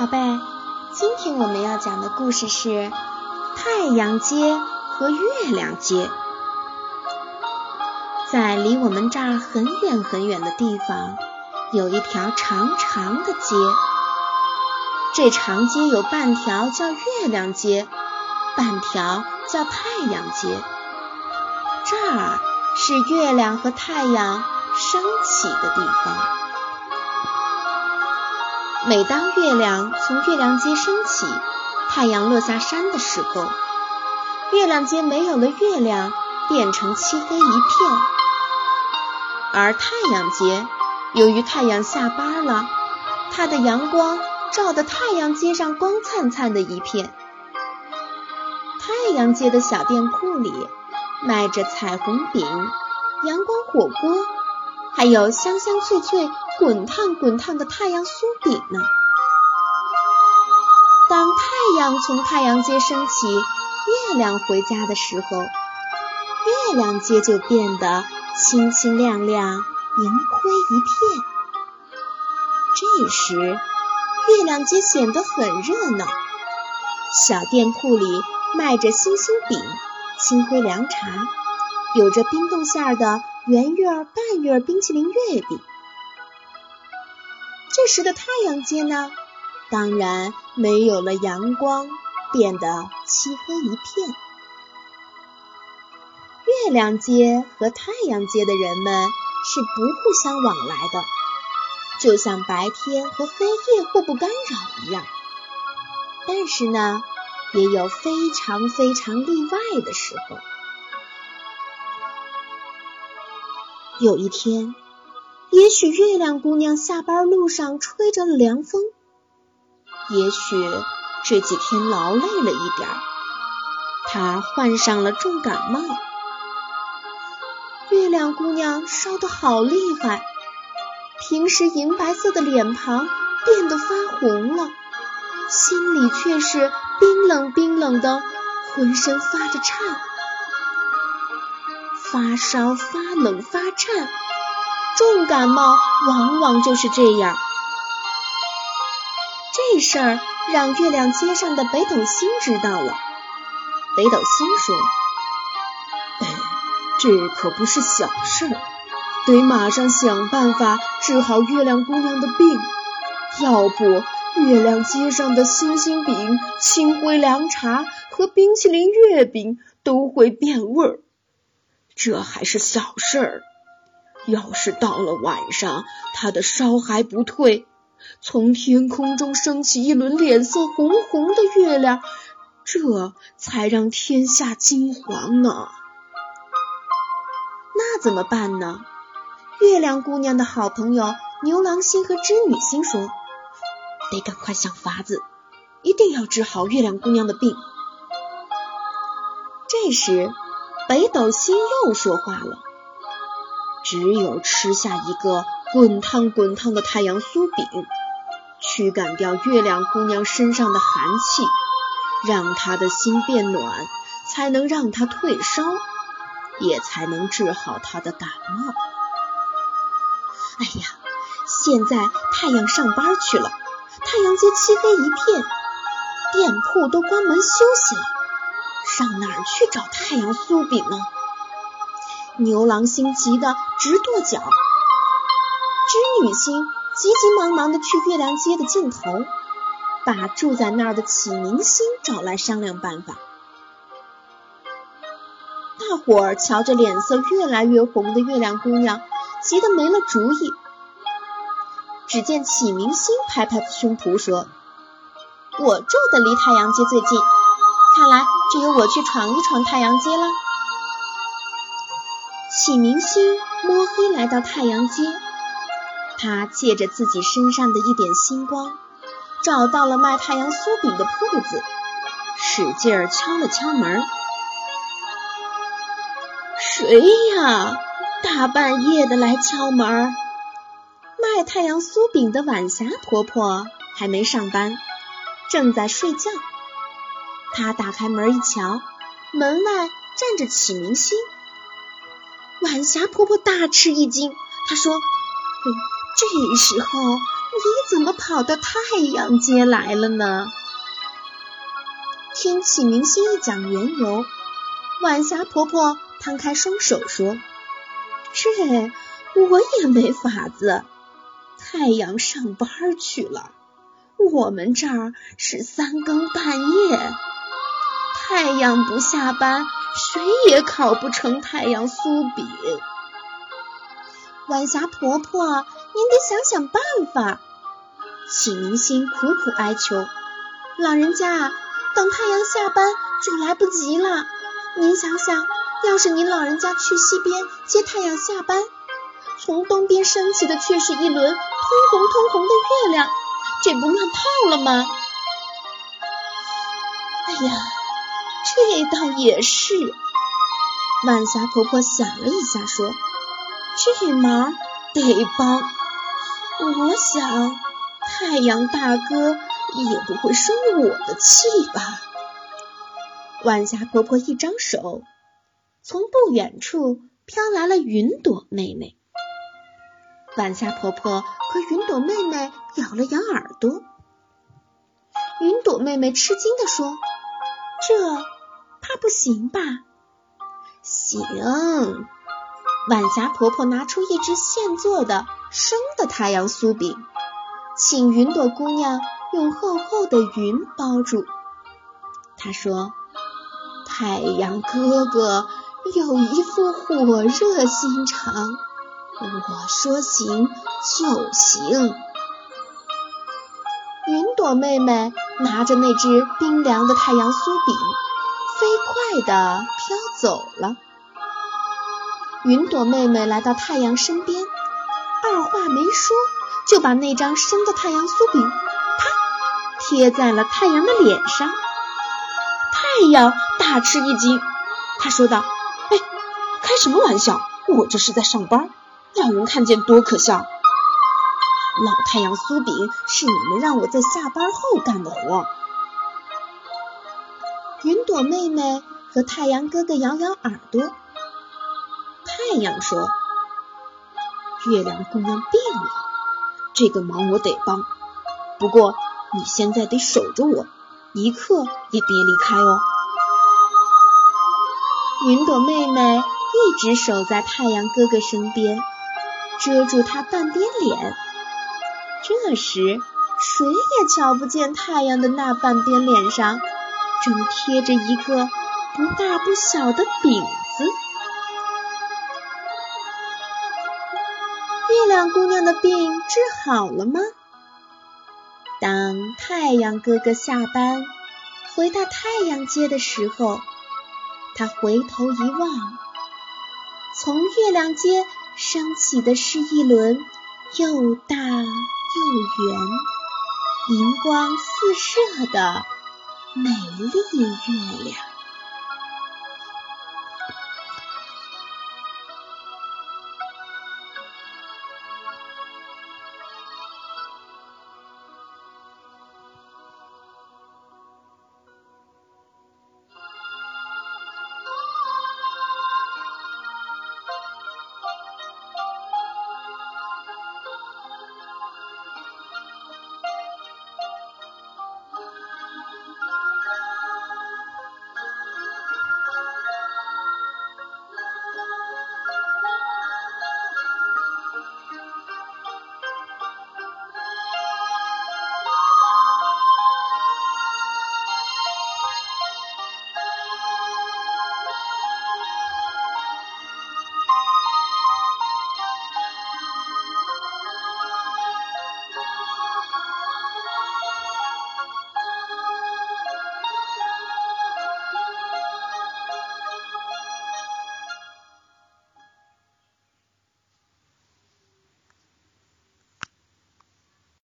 [0.00, 0.16] 宝贝，
[0.94, 2.90] 今天我们要讲的故事是
[3.54, 6.08] 太阳街和月亮街。
[8.32, 11.16] 在离我们这儿很远很远的地方，
[11.74, 13.56] 有一条长长的街。
[15.12, 17.86] 这长街有半条叫月亮街，
[18.56, 20.58] 半条叫太阳街。
[21.84, 22.38] 这儿
[22.74, 24.42] 是月亮和太阳
[24.74, 26.16] 升起的地方。
[28.86, 31.26] 每当月亮从月亮街升起，
[31.90, 33.46] 太阳落下山的时候，
[34.52, 36.10] 月亮街没有了月亮，
[36.48, 37.98] 变成漆黑一片；
[39.52, 40.66] 而太阳街，
[41.12, 42.64] 由于太阳下班了，
[43.30, 44.18] 它的阳光
[44.50, 47.12] 照得太阳街上光灿灿的一片。
[48.80, 50.54] 太阳街的小店铺里
[51.22, 52.46] 卖着彩虹饼、
[53.26, 54.24] 阳光火锅，
[54.96, 56.30] 还有香香脆脆。
[56.60, 58.10] 滚烫滚烫的太阳酥
[58.42, 58.80] 饼呢？
[61.08, 68.04] 当太阳从太阳街升起，月亮回家的时候，月亮街就变得
[68.36, 71.24] 清清亮亮、银灰一片。
[72.76, 73.58] 这时，
[74.28, 76.04] 月亮街显得很热闹，
[77.26, 78.22] 小店铺里
[78.54, 79.58] 卖着星星饼、
[80.18, 81.26] 星辉凉茶，
[81.94, 85.58] 有着冰冻馅的圆月、半月冰淇淋月饼。
[87.82, 89.10] 这时的太阳街呢，
[89.70, 91.88] 当然没有了阳光，
[92.30, 94.14] 变得漆黑一片。
[96.66, 99.08] 月亮街和太阳街的人们
[99.46, 101.02] 是不互相往来的，
[102.02, 105.02] 就像白天和黑夜互不干扰一样。
[106.28, 107.02] 但是呢，
[107.54, 110.36] 也有非常非常例外的时候。
[114.00, 114.74] 有一天。
[115.50, 118.82] 也许月亮姑娘下班路上吹着凉风，
[120.10, 120.56] 也许
[121.24, 122.96] 这几天劳累了一点儿，
[124.06, 125.80] 她患上了重感冒。
[127.90, 130.24] 月亮姑娘烧得好厉害，
[131.20, 133.08] 平时银白色的脸庞
[133.44, 134.70] 变得发红了，
[135.48, 138.22] 心里却是冰冷冰冷的，
[138.74, 140.00] 浑身发着颤，
[141.96, 144.08] 发烧、发冷、发颤。
[144.96, 145.76] 重感冒
[146.08, 147.36] 往往就是这样。
[149.52, 150.20] 这事儿
[150.52, 152.96] 让月亮街上的北斗星知道了。
[153.96, 154.76] 北斗星说
[157.00, 158.50] ：“这可不是小事，
[159.26, 162.60] 得马上想办法治好月亮姑娘的病，
[163.40, 163.84] 要不
[164.42, 171.00] 月亮街上的星星饼、清灰凉茶和冰淇淋月饼都会变味儿。
[171.94, 173.42] 这还是小事儿。”
[174.26, 177.66] 要是到了晚上，他的烧还不退，
[178.20, 182.02] 从天空中升起一轮脸色红红的月亮，
[182.64, 185.68] 这才让天下惊惶呢。
[187.76, 188.80] 那怎么办呢？
[189.60, 193.08] 月亮姑娘的好朋友牛郎星和织女星说
[194.10, 195.22] ：“得赶快想法子，
[195.82, 197.54] 一定要治好月亮姑娘的病。”
[199.68, 200.32] 这时，
[200.88, 202.58] 北斗星又说话了。
[203.90, 207.66] 只有吃下一个滚烫滚烫的太阳酥饼，
[208.60, 211.44] 驱赶掉月亮姑娘身上的寒气，
[212.24, 213.68] 让她的心变暖，
[214.28, 215.64] 才能让她退烧，
[216.60, 218.72] 也才能治好她的感冒。
[220.60, 220.86] 哎呀，
[221.64, 221.96] 现在
[222.32, 223.50] 太阳上班去了，
[224.04, 225.44] 太阳街漆黑一片，
[226.32, 228.02] 店铺都关门休息了，
[228.86, 230.96] 上哪儿去找太阳酥饼呢？
[232.36, 234.40] 牛郎星急得直跺脚，
[235.88, 239.24] 织女星急急忙忙的去月亮街的尽头，
[240.04, 243.14] 把住在那儿的启明星找来商量办法。
[245.78, 249.00] 大伙儿瞧着脸色越来越红的月亮姑娘，
[249.42, 250.52] 急得没了主意。
[252.06, 254.46] 只见启明星拍拍胸脯说
[255.58, 257.18] ：“我住的离太阳街最近，
[257.96, 260.26] 看来只有我去闯一闯太阳街了。”
[262.52, 265.02] 启明星摸黑来到太阳街，
[266.18, 268.72] 他借着自己身上的一点星光，
[269.44, 271.62] 找到了卖太阳酥饼的铺子，
[272.36, 274.02] 使劲儿敲了敲门。
[276.58, 277.00] 谁
[277.36, 277.76] 呀？
[278.22, 280.14] 大半夜的来敲门？
[281.18, 283.66] 卖太阳酥饼的晚霞婆婆
[283.96, 284.78] 还没上班，
[285.50, 286.30] 正在睡觉。
[287.52, 288.80] 她打开门一瞧，
[289.32, 291.18] 门外站着启明星。
[292.62, 294.34] 晚霞婆婆大吃一惊，
[294.68, 294.92] 她说
[296.16, 300.46] ：“这时候你怎么跑到太阳街来了呢？
[302.34, 304.24] 听启明星一讲缘由，
[305.02, 307.38] 晚霞婆婆摊开双手说
[308.34, 308.90] ：“这
[309.48, 310.84] 我也没法子，
[311.58, 312.68] 太阳上班
[312.98, 313.52] 去了，
[314.18, 317.12] 我们这儿是三更半夜，
[318.14, 319.66] 太阳不下班，
[320.12, 322.48] 谁也烤不成太阳酥饼。
[324.48, 326.82] 晚霞婆婆，您得想想办
[327.14, 327.40] 法。”
[328.30, 330.04] 启明星苦苦哀求
[330.78, 331.52] ：“老人家。”
[331.92, 332.88] 等太阳下班
[333.24, 334.24] 就来不及了。
[334.76, 335.44] 您想想，
[335.84, 338.62] 要是您老人家去西边接太阳下班，
[339.40, 341.40] 从东边升起的却是一轮通
[341.90, 343.10] 红通红的月亮，
[343.64, 344.86] 这不乱套了吗？
[347.26, 347.52] 哎呀，
[348.54, 349.74] 这倒也是。
[351.06, 352.92] 晚霞婆婆想了一下，说
[354.00, 354.52] ：“这忙
[354.94, 355.62] 得帮。
[356.60, 357.56] 我想，
[358.00, 359.38] 太阳大哥。”
[359.72, 362.00] 也不会生我的气吧？
[363.44, 365.02] 晚霞婆婆一张手，
[365.80, 368.96] 从不远处飘来了云朵妹妹。
[370.36, 373.84] 晚霞婆婆和云朵妹妹咬了咬耳朵。
[375.40, 376.98] 云朵妹妹吃惊的说
[377.86, 378.16] ：“这
[378.92, 379.60] 那不行吧？”
[380.82, 382.06] 行。
[382.88, 386.96] 晚霞婆婆拿出一只现做的生的太阳酥饼，
[387.76, 389.00] 请云朵姑娘。
[389.32, 391.24] 用厚厚的云包住。
[392.36, 392.90] 她说
[393.86, 395.46] ：“太阳哥哥
[395.94, 398.48] 有一副火热心肠，
[399.20, 400.48] 我说行
[400.98, 401.94] 就行。”
[404.08, 407.76] 云朵妹妹拿着那只冰凉的太阳酥饼，
[408.92, 410.76] 快地飘走了。
[412.44, 414.42] 云朵妹妹来到太阳身边，
[415.22, 416.16] 二话没说，
[416.66, 418.42] 就把那张生的太阳酥饼。
[418.42, 419.08] 啪
[419.80, 421.48] 贴在了太阳的脸上，
[422.72, 424.40] 太阳大吃一惊，
[424.98, 425.44] 他说道
[425.90, 425.98] ：“哎，
[426.62, 427.40] 开什么玩笑？
[427.68, 428.70] 我这是在上班，
[429.14, 430.38] 让人看见多可笑！
[430.38, 435.46] 老太阳酥饼是你们让我在下班后干的活。”
[437.82, 438.82] 云朵妹妹
[439.12, 443.08] 和太阳哥哥摇摇耳朵，太阳说
[444.70, 445.90] ：“月亮姑娘病了，
[446.74, 447.84] 这个忙我得帮，
[448.58, 448.94] 不过。”
[449.32, 450.66] 你现在得守着我，
[451.12, 452.80] 一刻也别离开哦。
[455.28, 458.82] 云朵妹妹一直守在太阳哥哥身边，
[459.60, 461.16] 遮住他半边脸。
[462.24, 462.98] 这时，
[463.38, 466.58] 谁也瞧不见太阳的那半边脸上
[467.22, 468.48] 正贴着一个
[468.94, 470.84] 不大不小的饼子。
[474.92, 477.20] 月亮姑娘的病治好了吗？
[478.80, 481.04] 当太阳哥哥下班
[481.76, 483.60] 回到太阳街的时候，
[484.56, 485.98] 他回头一望，
[487.16, 488.26] 从月亮街
[488.56, 490.18] 升起的是一轮
[490.76, 491.60] 又大又
[492.64, 492.78] 圆、
[493.90, 495.84] 银光四射的
[496.54, 498.29] 美丽月亮。